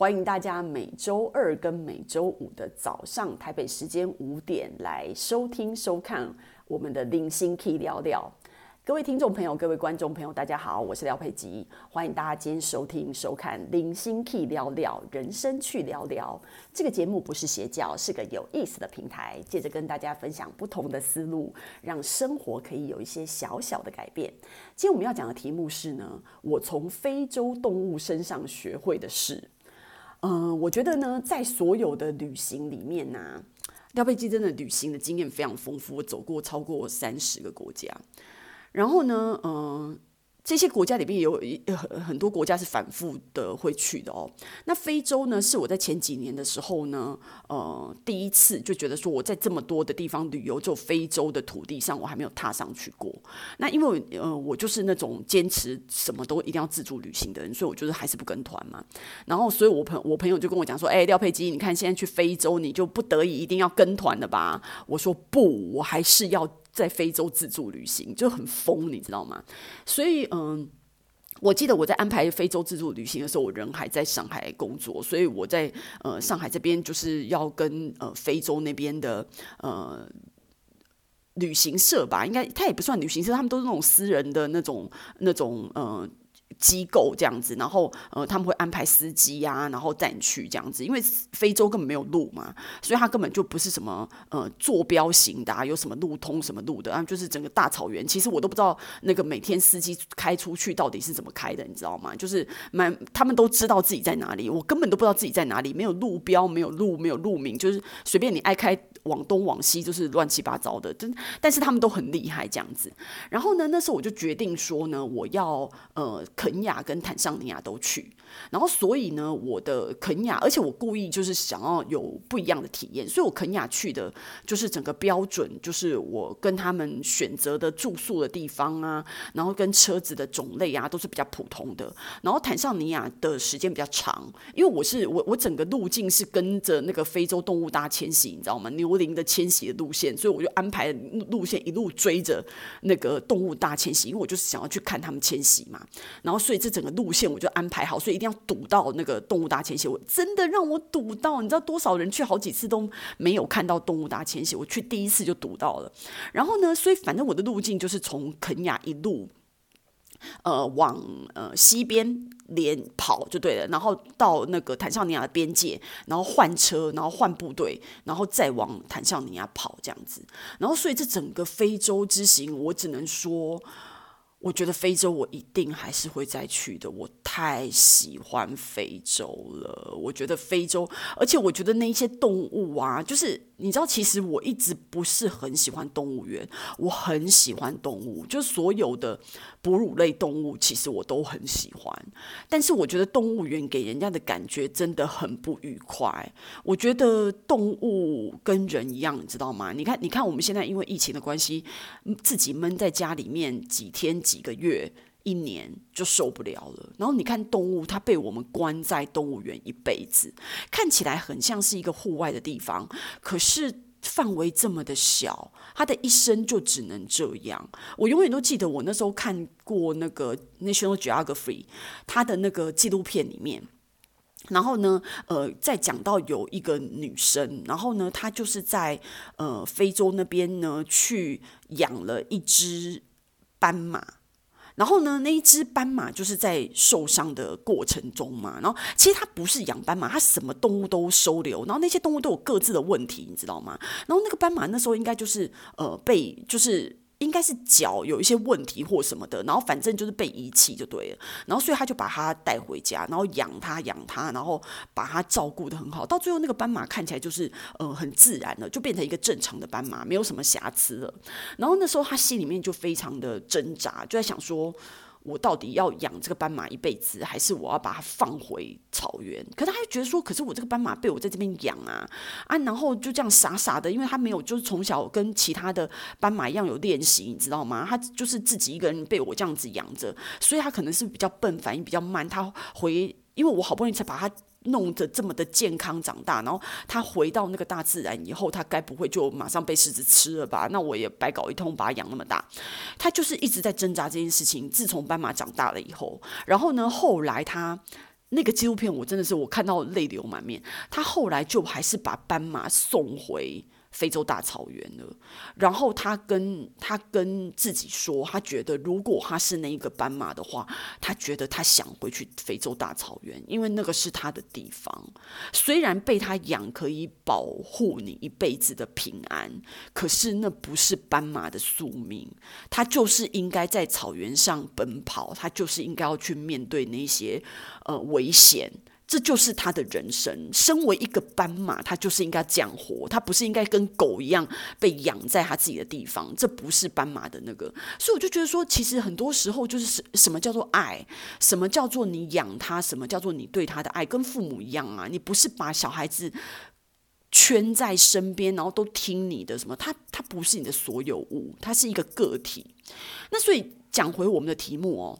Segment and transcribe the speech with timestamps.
[0.00, 6.34] 欢迎大家每周二跟每周五的早上台北时间五点来收听收看
[6.68, 8.32] 我们的零星 Key 聊聊。
[8.82, 16.40] 各位听众朋友，各位观众朋友，大家好，我是廖佩吉，欢迎大家今天收听收看《零星 Key 聊聊人生去聊聊》
[16.72, 24.32] 这个节目，不是邪教，是个有意思的平台，借着跟大家分享不同的思路，让生活可以有一些小小的改变。
[24.74, 29.46] 今天我们要讲的题目是呢，我从非洲动物身上学会的事。
[30.20, 33.42] 嗯、我觉得呢，在所有的旅行里面呢、
[33.94, 37.88] 廖佩基真的旅行的经验非常丰富，我走过超过三十个国家。
[38.72, 39.98] 然后呢，嗯、
[40.50, 41.40] 这些国家里面有
[41.76, 44.28] 很很多国家是反复的会去的哦。
[44.64, 47.16] 那非洲呢，是我在前几年的时候呢，
[47.48, 53.14] 呃，第一次就觉得说我在这么多的地方旅游，就非洲的土地上我还没有踏上去过。
[53.58, 58.84] 那因为呃，我就是那种坚持什么都一定要自助旅行的人，所以我就是还是不跟团嘛。
[59.26, 69.42] 然后，所以我朋我朋友就跟我讲说：“哎，廖佩基，你看现在去非洲，你就不得已一定要跟团的吧？”我说：“不，我还是要。”在非洲自助旅行就很疯，你知道吗？
[69.84, 70.68] 所以，嗯，
[71.40, 79.26] 我记得我在安排非洲自助旅行的时候，我人还在上海工作，所以我在呃上海这边就是要跟呃非洲那边的
[79.58, 80.08] 呃
[81.34, 86.10] 旅行社吧，应该他也不算旅行社，他们都是那种私人的那种那种嗯。
[86.60, 98.06] 机构这样子，然后呃他们会安排司机呀、啊，然后带你去这样子，因为非洲根本没有路嘛，所以它根本就不是什么呃坐标型的、啊，有什么路通什么路的，啊就是整个大草原。
[98.06, 102.14] 其实我都不知道那个每天司机开出去到底是怎么开的，你知道吗？
[102.14, 108.78] 就是蛮他们都知道自己在哪里，我根本都不知道自己在哪里，没有路标，没有路，没有路名，就是随便你爱开。
[109.04, 112.92] 往东往西就是乱七八糟的，真但是他们都很厉害这样子。
[113.30, 118.10] 然后呢，那时候我就决定说呢，我要呃肯亚跟坦桑尼亚都去。
[118.50, 124.12] 然后所以呢，我的肯亚，而且我故意就是想要有不一样的体验，所以我肯亚去的
[124.46, 131.92] 就是整个标准，就是我跟他们选择的住宿的地方啊，然后跟车子的种类啊都是比较普通的。
[132.22, 138.70] 然后坦桑尼亚的时间比较长，因为我是我我整个路径是跟着那个非洲动物大迁徙，你知道吗？
[138.70, 140.92] 牛羚的迁徙的路线，所以我就安排
[141.30, 142.44] 路线一路追着
[142.82, 145.84] 那个动物大迁徙，因为我就是想要去看他们迁徙嘛。
[146.22, 148.20] 然后所以这整个路线我就安排好，所以。
[148.20, 152.86] 一定要堵到那个动物大迁徙，我真的让我堵到，你知道多少人去好几次都
[153.16, 155.90] 没有看到动物大迁徙，我去第一次就堵到了。
[156.32, 159.26] 然后呢，所以反正我的路径就是从肯亚一路，
[160.42, 161.02] 呃，往
[161.34, 170.20] 呃西边连跑就对了，然后到那个坦桑尼亚的边界，然后换车，然后换部队，然后再往坦桑尼亚跑这样子。
[170.58, 173.62] 然后所以这整个非洲之行，我只能说。
[174.40, 179.94] 我觉得非洲我一定还是会再去的，我太喜欢非洲了。
[179.96, 183.48] 我觉得非洲，而且我觉得那些动物啊，就是。
[183.62, 186.48] 你知道，其实我一直不是很喜欢动物园。
[186.78, 189.20] 我很喜欢动物，就所有的
[189.60, 191.94] 哺乳类动物，其实我都很喜欢。
[192.48, 196.32] 但是我觉得动物园给人家的感觉真的很不愉快。
[196.64, 199.74] 我觉得动物跟人一样，你知道吗？
[199.74, 201.62] 你看，你看，我们现在因为疫情的关系，
[202.22, 204.92] 自己闷在家里面几天几个月。
[205.22, 210.32] 一年就受不了了，然后你看动物，它被我们关在动物园一辈子，
[210.70, 212.88] 看起来很像是一个户外的地方，
[213.20, 217.70] 可是范围这么的小，它的一生就只能这样。
[217.98, 221.66] 我永远都记得我那时候看过那个 National Geography
[222.06, 223.62] 它的那个纪录片里面，
[224.48, 228.98] 然后呢，呃，在讲到有一个女生，然后呢，她就是在
[229.36, 233.02] 呃非洲那边呢去养了一只
[233.58, 234.14] 斑马。
[234.80, 238.58] 然后呢，那一只斑马就是在受伤的过程中嘛。
[238.62, 241.66] 然后其实它不是养斑马，它什么动物都收留。
[241.66, 243.78] 然后那些动物都有各自的问题，你知道吗？
[244.06, 246.99] 然后那个斑马那时候应该就是呃被就是。
[247.20, 254.60] 应该是脚有一些问题或什么的，然后反正就是被遗弃就对了，然后所以他就把它带回家，然后养它养它，然后
[254.92, 261.14] 把它照顾得很好，到最后那个斑马看起来就是呃很自然的，就变成一个正常的斑马，没有什么瑕疵了。
[261.56, 264.74] 然后那时候他心里面就非常的挣扎，就在想说。
[265.22, 269.44] 我到底要养这个斑马一辈子，还是我要把它放回草原？
[269.54, 272.08] 可是他就觉得说，可是我这个斑马被我在这边养啊
[272.46, 275.88] 啊，然后就这样傻傻的，因为他没有就是从小跟其他的
[276.18, 277.86] 斑马一样有练习，你知道吗？
[277.88, 282.28] 他就是自己一个人被我这样子养着，所以他可能是比较笨，反应比较慢。
[282.28, 284.30] 他回，因为我好不容易才把它。
[284.64, 290.68] 弄得这么的健康长大，然后他回到那个大自然以后，他该不会就马上被狮子吃了吧？
[290.70, 292.44] 那我也白搞一通，把他养那么大。
[292.98, 294.68] 他就是一直在挣扎这件事情。
[294.70, 297.78] 自从斑马长大了以后，然后呢，后来他
[298.28, 300.62] 那个纪录片，我真的是我看到泪流满面。
[300.90, 303.64] 他后来就还是把斑马送回。
[303.90, 305.16] 非洲大草原了，
[305.56, 310.66] 然后他跟他跟自己说，他觉得如果他是那一个斑马的话，
[311.00, 315.12] 他觉得他想回去非洲大草原，因为那个是他的地方。
[315.52, 319.50] 虽然被他养可以保护你一辈子的平安，
[319.92, 322.30] 可是那不是斑马的宿命。
[322.70, 327.42] 他就是应该在草原上奔跑，他就是应该要去面对那些
[327.86, 328.70] 呃危险。
[329.10, 330.48] 这就是他的人生。
[330.52, 333.08] 身为一个斑马，他就是应该这样活。
[333.08, 334.46] 他不是应该跟狗一样
[334.78, 336.32] 被养在他自己的地方。
[336.36, 337.66] 这不是斑马的那个。
[337.98, 341.04] 所以我就觉得说，其实很多时候就是什什么叫做爱，
[341.40, 345.08] 什么叫做你养他，什么叫做你对他的爱，跟父母一样啊。
[345.10, 346.32] 你不是把小孩子
[347.32, 349.74] 圈在身边，然后都听你的什么？
[349.74, 352.64] 他他不是你的所有物，他是一个个体。
[353.32, 355.18] 那所以讲回我们的题目哦。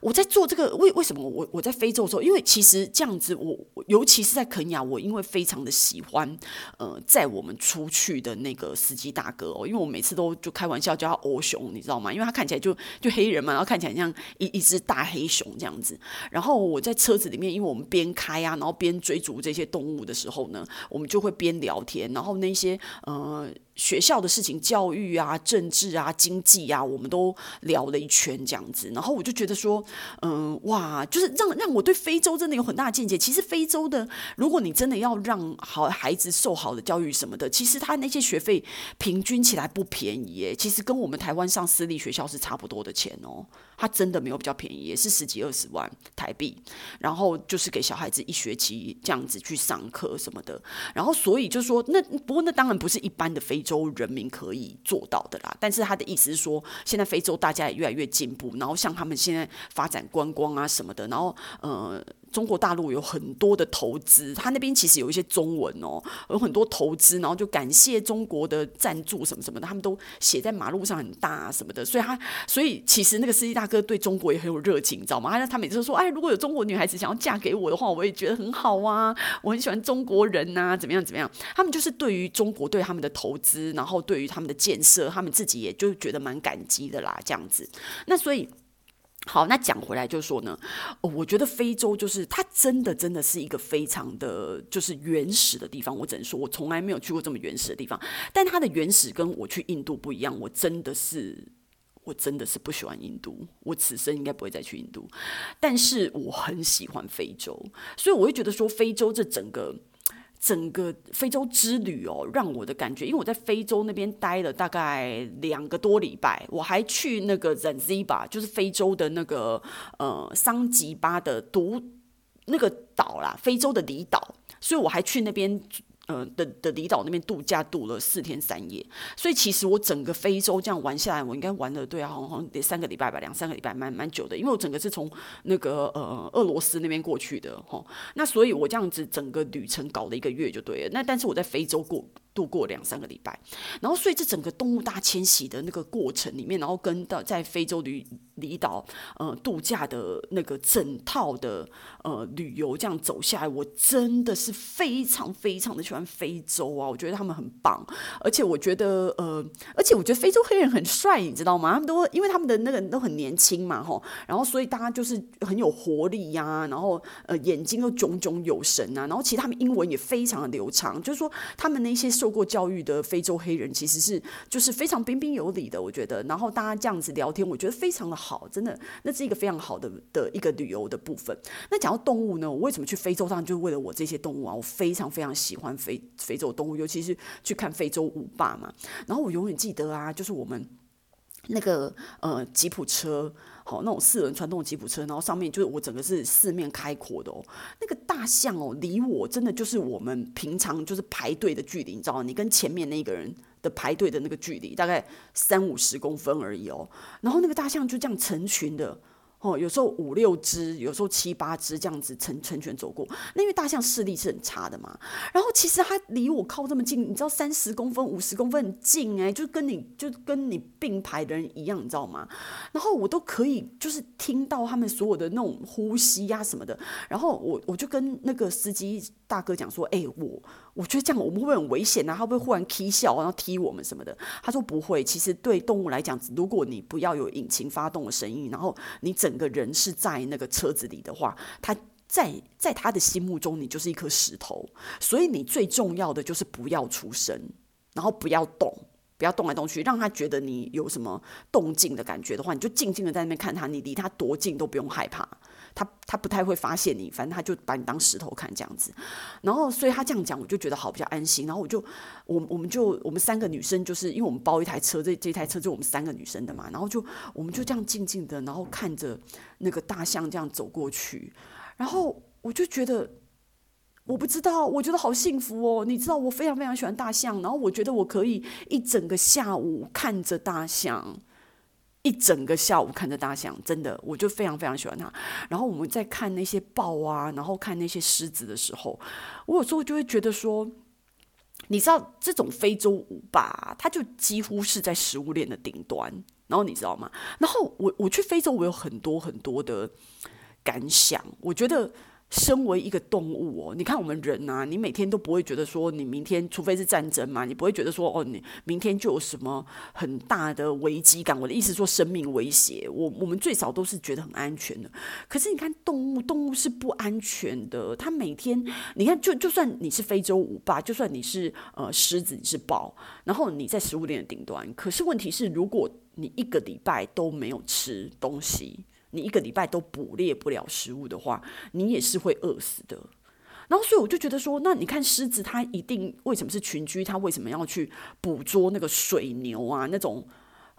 [0.00, 3.56] 我在做这个，为为什么我我在非洲的时候，因为其实这样子我，
[3.86, 6.38] 尤其是在肯亚，我因为非常的喜欢，
[6.78, 12.12] 呃，载我们出去的那个司机大哥哦，因为我每次都就开玩笑叫他欧熊，你知道吗？
[12.12, 15.98] 因为他看起来就就黑人嘛，然后看起来像一一只大黑熊这样子。
[16.30, 23.48] 然后我在车子里面，因为我们边开啊，然后边追逐这些动物的时候呢，我们就会边聊天，然后那些呃。
[23.78, 28.90] 学校的事情、教育啊、政治啊、经济啊，我们都聊了一圈这样子。
[28.92, 29.82] 然后我就觉得说，
[30.20, 33.16] 嗯，哇，就是让让我对非洲真的有很大的见解。
[33.16, 38.62] 其实非洲的，如果你真的要让好孩子受好的教育什么的，其实他那些学费
[38.98, 40.54] 平均起来不便宜耶。
[40.54, 43.46] 其实跟我们台湾上私立学校是差不多的钱哦。
[43.78, 46.54] 它真的没有比较便宜，也是十几二十万台币。
[46.98, 50.60] 然后就是给小孩子一学期这样子去上课什么的。
[50.92, 55.56] 然后所以就说，那不过那当然不是一般的非洲人民可以做到的啦。
[55.60, 62.04] 但是他的意思是说，现在非洲大家也越来越进步，然后像他们现在发展观光啊什么的，然后呃。
[62.30, 75.30] 中国大陆有很多的投资，他那边其实有一些中文哦，有很多投资，然后就感谢中国的赞助什么什么的，他们都写在马路上很大啊什么的，所以他所以其实那个司机大哥对中国也很有热情，你知道吗？
[75.30, 81.30] 他他每次都说，哎，如果有中国女孩子想要嫁给我的话，我也觉得很好啊，我很喜欢中国人呐，怎么样怎么样？
[81.56, 87.68] 他们就是对于中国对他们的投资，然后对于他们的建设，他们自己也就觉得蛮感激的啦，这样子。
[88.06, 88.48] 那所以。
[89.28, 90.58] 好，那讲回来就说呢，
[91.02, 95.94] 我觉得非洲就是它真的真的是一个非常的就是原始的地方。
[95.94, 98.00] 我只能说，我从来没有去过这么原始的地方。
[98.32, 101.46] 但它的原始跟我去印度不一样，我真的是
[102.04, 105.06] 我真的是不喜欢印度，我此生应该不会再去印度。
[105.60, 107.62] 但是我很喜欢非洲，
[107.98, 109.74] 所以我会觉得说，非洲这整个。
[110.40, 119.60] 整个非洲之旅哦，让我的感觉，因为我在非洲那边待了大概两个多礼拜，我还去那个 Zanzibar，就是非洲的那个
[119.98, 121.82] 呃桑吉巴的独
[122.46, 125.60] 那个岛啦，非洲的离岛，所以我还去那边。
[126.08, 128.84] 呃的的离岛那边度假度了四天三夜，
[129.16, 135.10] 所以其实我整个非洲这样玩下来，我应该玩了对啊，好像得三个礼拜吧，两三个礼拜，蛮蛮久的，因为我整个是从
[135.44, 137.84] 那个呃俄罗斯那边过去的齁，
[138.14, 142.04] 那所以我这样子整个旅程搞了一个月就对了，那但是我在非洲过。
[142.34, 143.36] 度过两三个礼拜，
[143.80, 148.06] 然后所以这整个动物大迁徙的那个过程里面，然后跟到在非洲旅
[148.38, 148.84] 离岛
[149.18, 151.68] 呃度假的那个整套的
[152.04, 156.88] 呃旅游这样走下来，我真的是非常非常的喜欢非洲啊！
[156.88, 157.84] 我觉得他们很棒，
[158.20, 161.72] 而且我觉得呃，而且我觉得非洲黑人很帅，你知道吗？
[161.74, 172.28] 他们都因为他们的那个都很年轻嘛，吼，然后所以大家就是很有活力呀、然后呃眼睛都炯炯有神啊，然后其实他们英文也非常的流畅，就是说他们那些受。
[172.28, 176.22] 受过教育的非洲黑人其实是就是非常彬彬有礼的，我觉得。
[176.24, 181.34] 然后大家这样子聊天，我觉得非常的好，好真的，那是一个非常好的的一个旅游的部分。
[181.70, 183.26] 那讲到动物呢，我为什么去非洲？
[183.26, 188.72] 上就是为了我这些动物啊，我非常非常喜欢非非洲动物，尤其是去看非洲舞霸嘛。
[189.06, 190.66] 然后我永远记得啊，就是我们
[191.46, 193.32] 那个呃吉普车。
[193.64, 197.44] 好，那种四轮传动的吉普车，然后上面就是我整个是四面开阔的哦。
[197.78, 202.22] 那个大象哦，离我真的就是我们平常就是排队的距离，你知道？
[202.22, 203.30] 你跟前面那个人
[203.62, 206.88] 的排队的那个距离大概三五十公分而已哦。
[207.20, 209.00] 然后那个大象就这样成群的。
[209.40, 213.06] 哦，有时候五六只，有时候七八只这样子成成群走过。
[213.36, 214.98] 那因为大象视力是很差的嘛，
[215.32, 222.28] 然后其实它离我靠这么近，你知道三十公分、五十公分很近哎，就跟你就跟你并排的人一样，你知道吗？
[222.72, 226.76] 然后我都可以就是听到他们所有的那种呼吸呀、什么的。
[227.08, 230.42] 然后我我就跟那个司机大哥讲说，哎，我
[230.78, 232.14] 我觉得这样我们会不会很危险啊？
[232.14, 234.16] 他会不会忽然踢笑，然后踢我们什么的？
[234.42, 244.66] 他说不会，其实对动物来讲，如果你不要有引擎发动的声音，然后你整整个人是在那个车子里的话，他在在他的心目中，你就是一颗石头，
[245.00, 247.38] 所以你最重要的就是不要出声，
[247.92, 248.74] 然后不要动，
[249.18, 251.20] 不要动来动去，让他觉得你有什么
[251.52, 255.28] 动静的感觉的话，你就静静的在那边看他，你离他多近都不用害怕。
[255.74, 258.92] 他他不太会发现你，反正他就把你当石头看这样子，
[259.42, 261.46] 然后所以他这样讲，我就觉得好比较安心。
[261.46, 261.78] 然后我就
[262.26, 266.68] 我我们就我们三个女生，就是因为我们包一台车，这这台车就我们三个女生的嘛。
[266.70, 269.18] 然后就我们就这样静静的，然后看着
[269.58, 271.32] 那个大象这样走过去，
[271.76, 273.08] 然后我就觉得
[274.04, 275.84] 我不知道，我觉得好幸福哦。
[275.84, 281.18] 你知道我非常非常喜欢大象，然后我觉得我可以一整个下午看着大象。
[282.02, 285.12] 一整个下午看着大象，真的，我就非常非常喜欢它。
[285.48, 288.98] 然后我们在看那些豹啊，然后看那些狮子的时候，
[289.46, 290.70] 我有时候就会觉得说，
[291.66, 296.12] 你知道这种非洲舞霸，它就几乎是在食物链的顶端。
[296.46, 297.10] 然后你知道吗？
[297.38, 299.90] 然后我我去非洲，我有很多很多的
[300.62, 301.90] 感想，我觉得。
[302.30, 311.40] 身为一个动物哦，你看我们人啊，你每天都不会觉得说，你明天除非是战争嘛，你不会觉得说，哦，你明天就有什么很大的危机感。
[311.40, 314.90] 我的意思说，生命威胁，我我们最少都是觉得很安全的。
[315.26, 317.96] 可是你看动物，动物是不安全的。
[317.96, 318.62] 它每天，
[318.94, 322.94] 你看，就就算你是非洲五霸，就算你是呃狮子，你是豹，
[323.24, 328.84] 然后你在食物链的顶端，可是问题是，如果你一个礼拜都没有吃东西。
[329.10, 332.98] 你一个礼拜都捕猎不了食物的话，你也是会饿死的。
[333.68, 337.04] 然后，所以我就觉得说，那你看狮子，它一定为什么是群居？
[337.04, 339.86] 它为什么要去捕捉那个水牛啊？
[339.86, 340.26] 那种。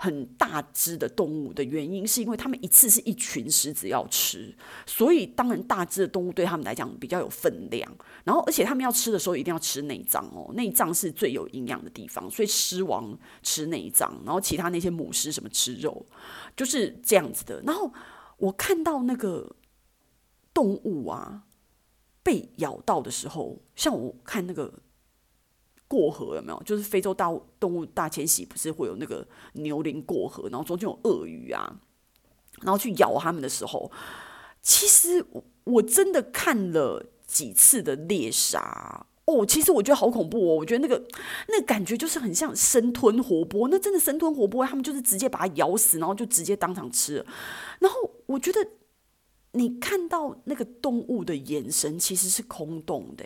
[0.01, 4.55] 很大只的动物的原因，是因为他们一次是一群狮子要吃，
[4.85, 7.93] 所以当然大只的动物对他们来讲比较有分量。
[8.23, 16.05] 然后，而且他们要吃的时候一定要吃内脏哦，内脏是最有营养的地方，所以狮王吃内脏，然后其他那些母狮什么吃肉，
[16.55, 17.61] 就是这样子的。
[17.65, 17.91] 然后
[18.39, 19.55] 我看到那个
[20.53, 21.43] 动物啊
[22.23, 24.73] 被咬到的时候，像我看那个。
[25.91, 26.63] 过河有没有？
[26.63, 31.79] 就是非洲大动物大迁徙，不是会有那个牛羚过河，然后中间有鳄鱼啊，
[32.61, 33.91] 然后去咬它们的时候，
[34.61, 35.25] 其实
[35.63, 41.03] 我真的看了几次的猎杀哦，其实我觉得好恐怖哦，我觉得那个
[41.47, 47.25] 那个感觉就是很像生吞活剥，那真的生吞活剥，他们就是直接把它咬死，然后就直接当场吃了。
[47.79, 48.59] 然后我觉得
[49.53, 53.25] 你看到那个动物的眼神其实是空洞的。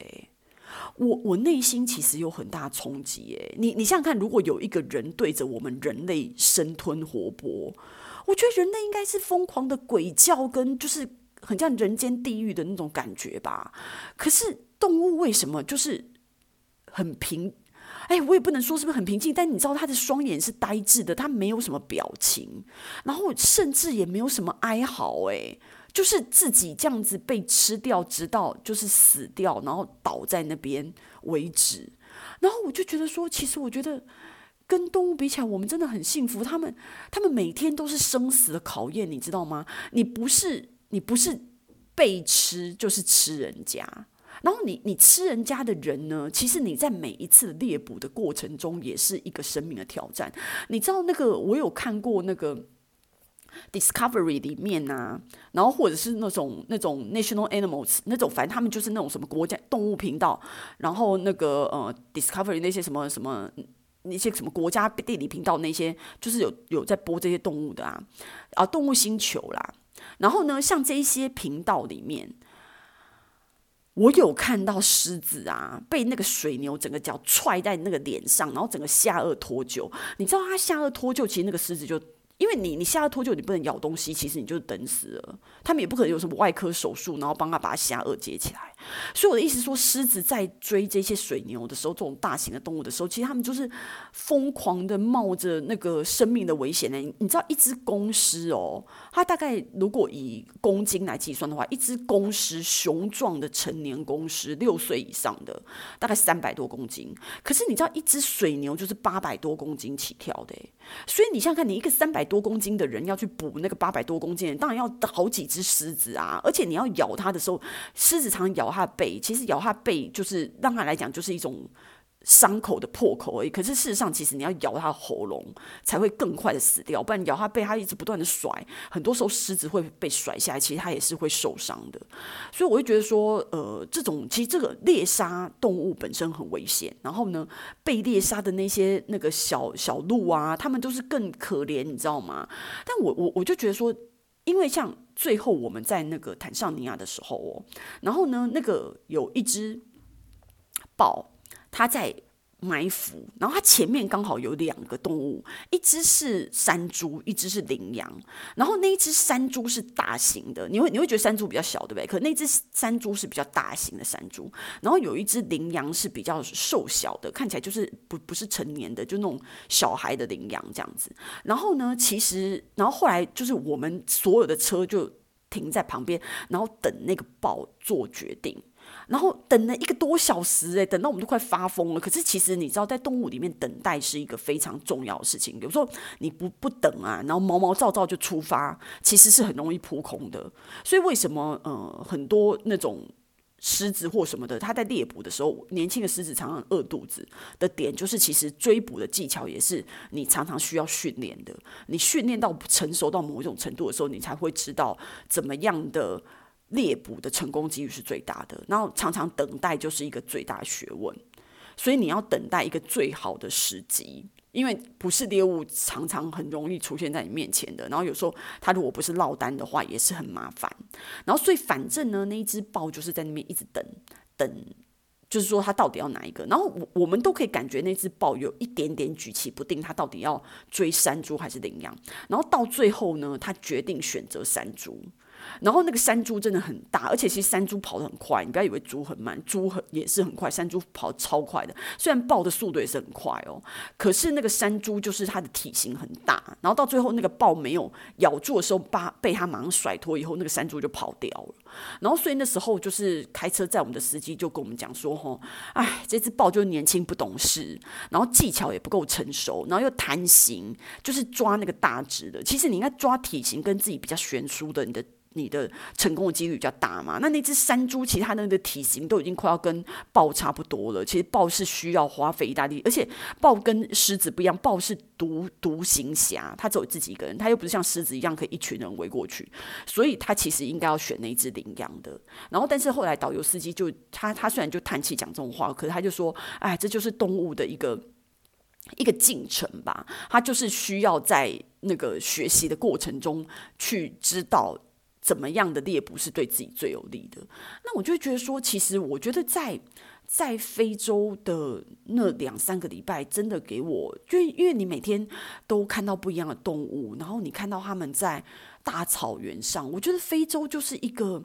[0.95, 7.74] 我我内心其实有很大冲击诶，你你想想看，如果有一个人对着我们人类生吞活剥，
[8.25, 11.07] 我觉得人类应该是疯狂的鬼叫，跟就是
[11.41, 13.72] 很像人间地狱的那种感觉吧。
[14.15, 16.10] 可是动物为什么就是
[16.88, 17.53] 很平？
[18.13, 22.63] 哎，我也不能说是不是很平静，但你知道他的双眼是呆滞的，他没有什么表情，
[23.03, 25.58] 然后甚至也没有什么哀嚎，哎。
[25.93, 30.91] 就是自己这样子被吃掉，直到就是死掉，然后倒在那边
[31.22, 31.88] 为止。
[32.39, 34.03] 然后我就觉得说，其实我觉得
[34.65, 36.43] 跟动物比起来，我们真的很幸福。
[36.43, 36.75] 他们
[37.12, 39.67] 他们每天都是生死的考验，你知道吗？
[39.91, 41.39] 你不是你不是
[41.93, 43.88] 被吃，就是吃人家。
[44.44, 50.32] 然后你你吃人家的人呢，其实你在每一次猎捕的过程中，也是一个生命的挑战。
[50.70, 52.66] 你知道那个，我有看过那个。
[53.72, 55.22] Discovery 里面啊，
[55.52, 60.42] 然后或者是那种那种 National Animals 那种，反正他们就是那种什么国家动物频道，
[60.78, 63.48] 然后那个呃 Discovery 那些什么什么
[64.02, 68.04] 那些什么国家地理频道那些，就是有有在播这些动物的啊
[68.56, 69.74] 啊动物星球啦，
[70.18, 72.28] 然后呢，像这一些频道里面，
[73.94, 79.92] 我有看到狮子啊被那个水牛整个脚踹在那个脸上，然后整个下颚脱臼。
[80.18, 82.02] 你知道它下颚脱臼，其实那个狮子就。
[82.40, 85.40] 因为你你下颚脱臼，你不能咬东西，其实你就等死了。
[85.64, 88.73] 他们也不可能有什么外科手术，然后帮他把下颚接起来。
[89.13, 93.70] 所以我的意思说，狮子在追这些水牛的时候，这种大型的动物的时候，其实他们就是
[94.12, 96.98] 疯狂的冒着那个生命的危险呢。
[97.20, 105.62] 你知道，一只公狮哦，它大概如果以公斤来计算的话，一只公狮雄壮的成年公狮，六岁以上的，
[106.00, 107.13] 大概三百多公斤。
[107.44, 110.56] 可是你知道，一只水牛就是八百多公斤起跳的。
[111.08, 116.40] 所以你想想看，你一个三百多公斤的人要去捕那个八百多公斤，当然要好几只狮子啊！
[116.44, 117.62] 而且你要咬它的时候，
[117.94, 121.70] 狮子常常咬它背，其实咬它背就是让它来讲就是一种。
[122.25, 125.44] 伤口的破口而已，可是事实上，其实你要咬它喉咙
[125.84, 128.50] 才会更快的死掉，不然咬它背，它一直不断的甩，
[128.89, 132.00] 很多时候狮子会被甩下来，其实它也是会受伤的。
[132.50, 137.46] 所以我会觉得说，呃，这种其实这个猎杀动物本身很危险，然后呢，
[137.84, 142.48] 被猎杀的那些那个小小鹿啊，他们都是更可怜，你知道吗？
[142.86, 143.94] 但我我我就觉得说。
[144.46, 147.64] 因为像最后我们在那个坦桑尼亚的时候哦，
[148.02, 149.82] 然后呢，那个有一只
[150.96, 151.32] 豹，
[151.72, 152.14] 它在。
[152.63, 158.22] 埋伏，然后它前面刚好有两个动物，一只是山猪，一只是羚羊。
[158.55, 162.08] 然后那一只山猪是大型的，你会你会觉得山猪比较小，对不对？
[162.08, 164.51] 可那只山猪是比较大型的山猪。
[164.82, 169.39] 然后有一只羚羊是比较瘦小的，看起来就是不不是成年的，就那种
[169.70, 171.13] 小孩的羚羊这样子。
[171.43, 175.12] 然后呢，其实然后后来就是我们所有的车就
[175.50, 178.62] 停在旁边，然后等那个豹做决定。
[179.07, 182.00] 然后等了一个多小时，哎，等到我们都快发疯了。
[182.00, 185.60] 可是其实你知道，在动物里面等待是一个非常重要的事情。
[185.62, 185.88] 有时候
[186.19, 190.51] 你不不等啊，然后毛毛躁躁就出发，其实是很容易扑空的。
[190.83, 193.01] 所以为什么呃很多那种
[193.60, 197.27] 狮子或什么的，它在猎捕的时候，年轻的狮子常常饿肚子
[197.60, 201.53] 的点，就是其实追捕的技巧也是你常常需要训练的。
[201.88, 206.22] 你训练到成熟到某一种程度的时候，你才会知道怎么样的。
[206.74, 211.15] 猎捕的成功几率是最大的，然后常常等待就是一个最大学问，
[211.77, 220.70] 所以你要等待一个最好的时机，因为不是猎物常常很容易出现在你面前的，然后有时候它如果不是落单的话，也是很麻烦。
[221.25, 223.86] 然后所以反正呢，那一只豹就是在那边一直等
[224.36, 224.65] 等，
[225.30, 231.96] 就是说它到底要哪一个，然后我我们都可以感觉那只豹有一点点举棋不定，它到底要追山猪还是羚羊，
[232.30, 235.00] 然后到最后呢，它决定选择山猪。
[235.62, 241.76] 然后那个山猪真的很大，而且其实山猪跑得很快，你不要以为猪很慢，猪很也是很快，山猪跑超快的。
[241.98, 243.62] 虽然豹的速度也是很快哦，
[243.98, 251.56] 可是那个山猪就是它的体型很大，然后到最后那个豹没有咬住的时候，把被它马上甩脱以后，那个山猪就跑掉了。
[252.00, 255.40] 然后所以那时候就是开车载我们的司机就跟我们讲说：“吼，
[255.74, 262.44] 哎，这只豹就年轻不懂事，然后技巧也不够成熟，然后又贪心，就是抓那个大只的。
[262.44, 267.19] 其实你应该抓体型跟自己比较悬殊的，你的。”你的成功的几率比较大嘛？
[267.22, 271.03] 那那只山猪，其实它的那个体型都已经快要跟豹差不多了。
[271.03, 273.07] 其实豹是需要花费一大力，而且
[273.41, 279.51] 豹跟狮子不一样，豹是独独行侠，它只有自己一个人，它又不是像狮子一样可以一群人围过去，
[279.85, 282.19] 所以它其实应该要选那只羚羊的。
[282.50, 288.00] 然后，但是后来导游司机就他他虽然就叹气讲这种话，可是他就说：“哎，这就是动物的一个
[288.98, 293.46] 一个进程吧，他就是需要在那个学习的过程中
[293.79, 294.77] 去知道。”
[295.24, 297.42] 怎么样的猎捕是对自己最有利的？
[297.86, 299.79] 那我就觉得说，其实我觉得在
[300.27, 305.25] 在非洲的那两三个礼拜，真的给我，就因为你每天
[305.66, 308.44] 都看到不一样的动物，然后你看到他们在
[308.83, 311.42] 大草原上，我觉得非洲就是一个，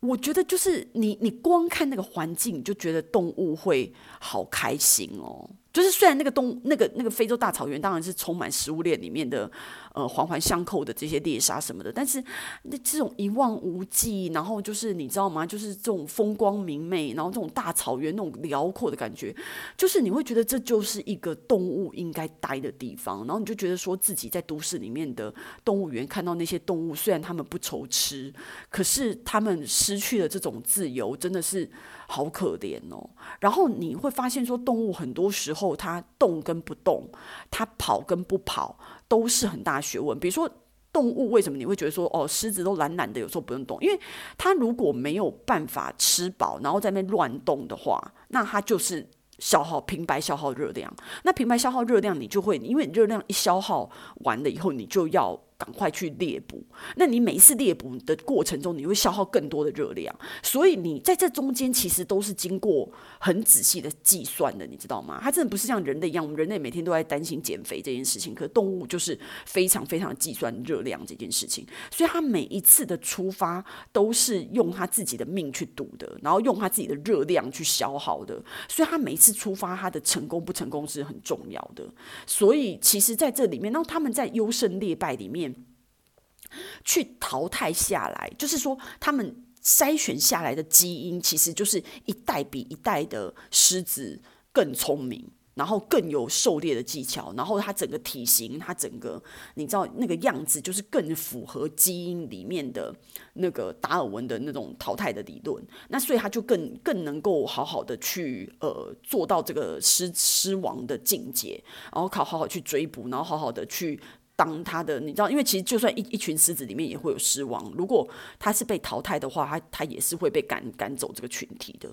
[0.00, 5.50] 我觉得就是你你光看那个环境，就觉得动物会好开心哦。
[5.74, 9.50] 就是虽然那个东那个那个非洲大草原当然是充满食物链里面的
[9.92, 12.22] 呃环环相扣的这些猎杀什么的，但是
[12.62, 15.44] 那这种一望无际，然后就是你知道吗？
[15.44, 19.34] 就是这种风光明媚，然后这种大草原那种辽阔的感觉，
[19.76, 25.34] 就是你会觉得这就是一个动物应该待的地方，然后你就觉得说自己在都市里面的
[25.64, 28.32] 动物园看到那些动物，虽然他们不愁吃，
[28.70, 31.68] 可是他们失去了这种自由，真的是。
[32.14, 37.08] 好可怜哦，然后你会发现说，动物很多时候它动跟不动，
[37.50, 40.16] 它跑跟不跑，都是很大学问。
[40.18, 40.48] 比如说
[40.92, 43.98] 动物为什么你会觉得说，哦，狮子都懒懒的，有时候不用动，因为
[44.38, 49.08] 它如果没有办法吃饱，然后在那乱动的话，那它就是。
[49.40, 56.62] 消耗平白消耗热量，那平白消耗热量，你就会因为热量一消耗完了以后，你就要赶快去猎捕。
[56.96, 65.20] 那你每一次猎捕的过程中，你会消耗更多的热量，所以你在这中间其实都是经过很仔细的计算的，你知道吗？
[65.22, 81.88] 它真的不是像人类一样，我们人类每天都在担心减肥这件事情，可动物就是非常非常计算热量这件事情，所以它每一次的出发都是用它自己的命去赌的，然后用它自己的热量去消耗的，所以它每一次出发，它的成功不成功是很重要的。
[82.26, 85.53] 所以其实在这里面，那他们在优胜劣败里面。
[86.84, 94.20] 去淘汰下来，就是说，他们筛选下来的基因，其实就是一代比一代的狮子
[94.52, 99.22] 更聪明，然后更有狩猎的技巧，然后它整个体型，它整个
[99.54, 102.94] 你知道那个样子，就是更符合基因里面的
[103.34, 105.66] 那个达尔文的那种淘汰的理论。
[105.88, 113.98] 那所以它就更更能够好好的去呃做到这个狮狮王的境界，然后靠好好去追捕，然后好好的去。
[114.36, 121.88] 当他的，你知道，因为其实就算一一群狮子里面也会有狮王，如果他是被淘汰的话，他他也是会被赶赶走这个群体的。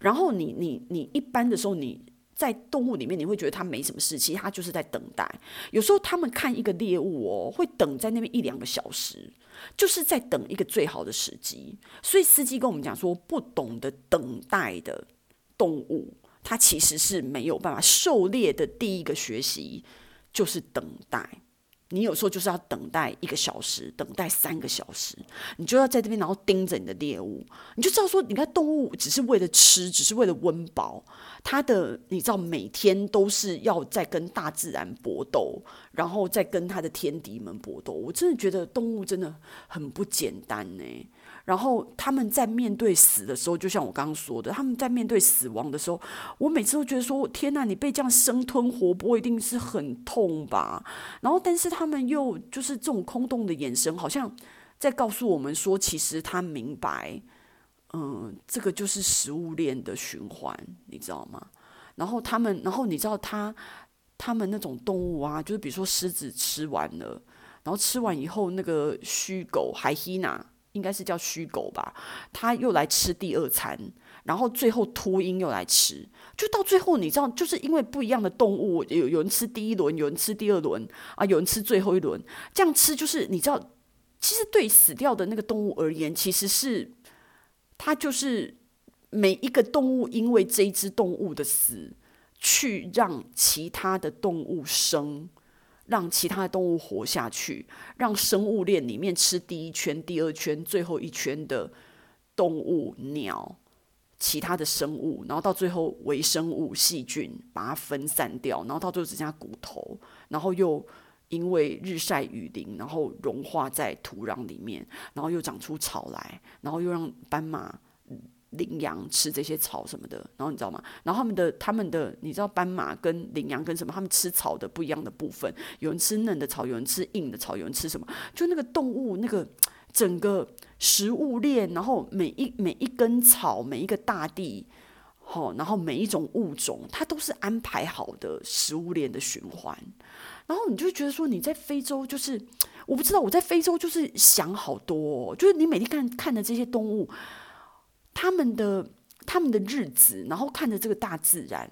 [0.00, 2.04] 然后你你你一般的时候，你
[2.34, 5.24] 在动物里面，你会觉得它没什么事，其实它就是在等待。
[5.70, 9.32] 有时候他们看一个猎物哦，会等在那边一两个小时，
[9.76, 11.78] 就是在等一个最好的时机。
[12.02, 15.06] 所以司机跟我们讲说，不懂得等待的
[15.56, 19.84] 动物，它其实是没有办法狩猎的第一个学习
[20.32, 21.38] 就是等待。
[21.90, 25.16] 你有时候就是要等待一个小时，等待三个小时，
[25.58, 27.44] 你就要在这边，然后盯着你的猎物，
[27.76, 31.04] 你就知道说，你看动物只是为了吃，只是为了温饱，
[31.44, 37.92] 它的你知道每天都是要在跟大自然搏斗，然后再跟它的天敌们搏斗。
[37.92, 39.32] 我真的觉得动物真的
[39.68, 40.84] 很不简单呢。
[41.44, 46.00] 然后他们在面对死的时候，就像我刚刚说的，他们在面对死亡的时候，
[46.38, 50.82] 我每次都觉得说：天呐，你被这样生吞活剥，一定是很痛吧？
[51.20, 54.34] 然后，但是他们又就是这种空洞的眼神，好像
[54.78, 57.20] 在告诉我们说，其实他明白，
[57.92, 61.48] 嗯，这个就是食物链的循环，你知道吗？
[61.96, 63.54] 然后他们，然后你知道他
[64.16, 67.20] 他们那种动物啊，就是比如说狮子吃完了，
[67.64, 70.42] 然后吃完以后，那个虚狗海希娜。
[70.74, 71.94] 应该是叫虚狗吧，
[72.32, 73.78] 他又来吃第二餐，
[74.24, 82.20] 然后最后秃鹰又来吃，就到最后你知道，就是因为不一样的动物，有有人吃第一轮，有人吃第二轮啊，有人吃最后一轮，
[82.52, 83.70] 这样吃就是你知道，
[84.20, 86.90] 其实对死掉的那个动物而言，其实是
[87.78, 88.56] 它就是
[89.10, 91.92] 每一个动物因为这一只动物的死，
[92.38, 95.28] 去让其他的动物生。
[95.86, 97.66] 让其他的动物活下去，
[97.96, 101.70] 让生物链里面吃第一圈、第二圈、最后一圈的
[102.34, 103.56] 动物、鸟、
[104.18, 110.84] 其他的生物，然后到最后微生物、细菌把它分散掉，然后到最后只剩下骨头，然后又
[111.28, 117.78] 因为日晒雨淋，然后融化在土壤里面，然后又长出草来，然后又让斑马。
[118.56, 120.82] 羚羊吃这些草什么的，然后你知道吗？
[121.02, 123.92] 然后他们的他们的，你知道斑马跟羚羊跟什么？
[123.92, 128.06] 他们吃草的不一样的部分，有人吃嫩的草，有人吃硬的草，有人吃什么？
[128.34, 129.46] 就那个动物那个
[129.92, 134.66] 整个食物链，然后每一每一根草，每一个大地，
[135.18, 139.76] 好，然后每一种物种，它都是安排好的食物链的循环。
[140.46, 142.40] 然后你就觉得说，你在非洲就是
[142.86, 147.08] 我不知道，我在非洲就是想好多，就是你每天看看的这些动物。
[148.14, 148.88] 他们的
[149.26, 151.68] 他们的日子，然后看着这个大自然，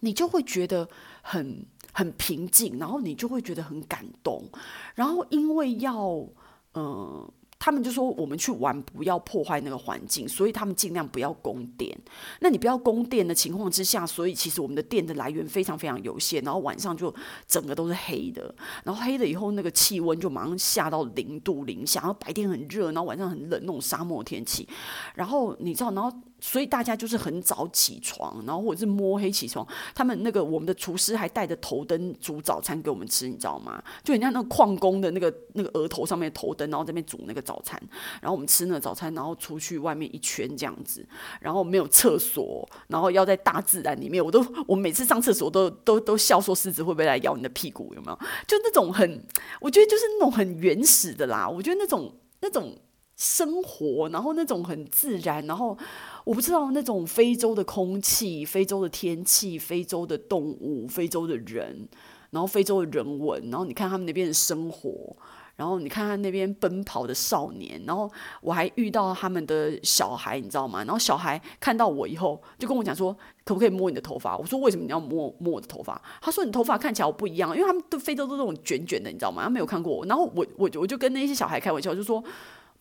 [0.00, 0.88] 你就会觉得
[1.22, 4.50] 很很平静，然后你就会觉得很感动，
[4.96, 6.26] 然后因为要
[6.74, 7.30] 嗯。
[7.64, 11.98] 他们就说：“我们去玩，不要破坏那个环境，所以他们尽量不要供电。
[12.40, 16.42] 那你不要供电的情况之下，所以其实我们的电的来源非常非常有限。
[16.42, 17.12] 然后晚上就
[17.48, 24.68] 整个都是黑的，然后黑了以后，那个气温就马上下到零度零下，然后白天很热，然后晚上很冷，那种沙漠天气。
[25.14, 26.14] 然后你知道，然后。”
[26.46, 29.66] 所以大家就是很早起床，然后或者是摸黑起床。
[29.94, 33.82] 他们那个我们的厨师还带着头灯煮早餐给我们吃，你知道吗？
[34.02, 37.80] 就人家那矿工的那个那个额头上面头灯，然后这边煮那个早餐，
[38.20, 41.02] 然后我们吃那个早餐，然后出去外面一圈这样子，
[41.40, 44.22] 然后没有厕所，然后要在大自然里面。
[44.22, 47.90] 我都我每次上厕所都都 都笑说狮子会不会来咬你的屁股？
[47.94, 48.18] 有没有？
[48.46, 49.24] 就那种很，
[49.62, 51.48] 我觉得就是那种很原始的啦。
[51.48, 52.76] 我觉得那种那种
[53.16, 55.76] 生活，然后那种很自然，然后。
[56.24, 61.86] 我不知道那种非洲的空气、非洲的天气、非洲的动物、非洲的人，
[62.30, 65.14] 然后非洲的人文，然后你看他们那边的生活，
[65.56, 70.78] 然后你看他那边奔跑的少年，然后我还遇到他们的小孩，你知道吗？
[70.78, 74.34] 然后小孩看到我以后就跟我讲说，可不可以摸你的头发？
[74.38, 76.00] 我说为什么你要摸摸我的头发？
[76.22, 79.42] 他说你头发看起来我不一样，因为他们的非洲都是那种卷卷的，你知道吗？
[79.42, 82.24] 他没有看过我，然后我我我就跟那些小孩开玩笑，就说。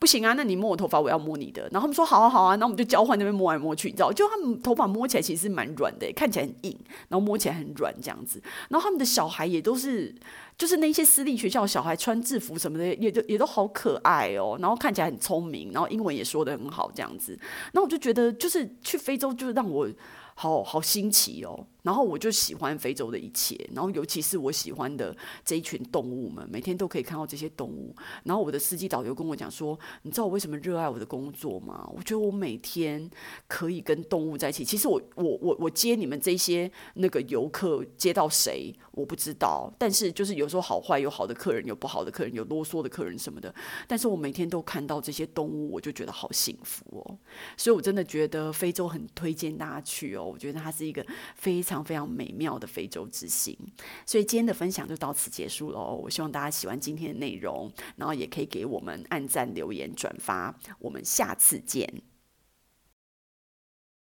[0.04, 1.62] 不行啊，那你摸我头发，我要摸你的。
[1.72, 4.12] 然后他们说好啊好啊，然后我们就交换那边摸来摸去，你知道？
[4.12, 8.44] 就他们头发摸起来其实蛮软的，看起来很硬，然后摸起来很软这样子。
[8.68, 10.14] 然后他们的小孩也都是，
[10.58, 14.58] 就是那些私立学校小孩穿制服什么的，也都也都好可爱哦。
[14.60, 17.38] 然后看起来很聪明，然后英文也说得很好这样子。
[17.74, 19.90] 那我就觉得，就是去非洲，就是让我。
[20.36, 27.96] 好好新奇哦，然后我就喜欢非洲的一切，然后尤其是我喜欢的这一群动物们，每天都可以看到这些动物。
[28.24, 31.88] 然后我的司机导游跟我讲说：“你知道我为什么热爱我的工作吗？
[31.96, 33.08] 我觉得我每天
[33.48, 34.66] 可以跟动物在一起。
[34.66, 43.54] 其实我我我我接你们这些那个游客接到谁我不知道，但是就是有有时候好坏，有好的客人，有不好的客人，有啰嗦的客人什么的。
[43.88, 47.18] 但是我每天都看到这些动物，我就觉得好幸福哦。
[47.58, 50.24] 所以我真的觉得非洲很推荐大家去哦。
[50.24, 53.58] 我觉得它是一个非常非常美妙的非洲之行，
[54.06, 56.00] 所以今天的分享就到此结束喽。
[56.04, 60.54] 我希望大家喜欢今天的内容，然后也可以给我们按赞、留言、转发。
[60.80, 62.13] 我们下次见。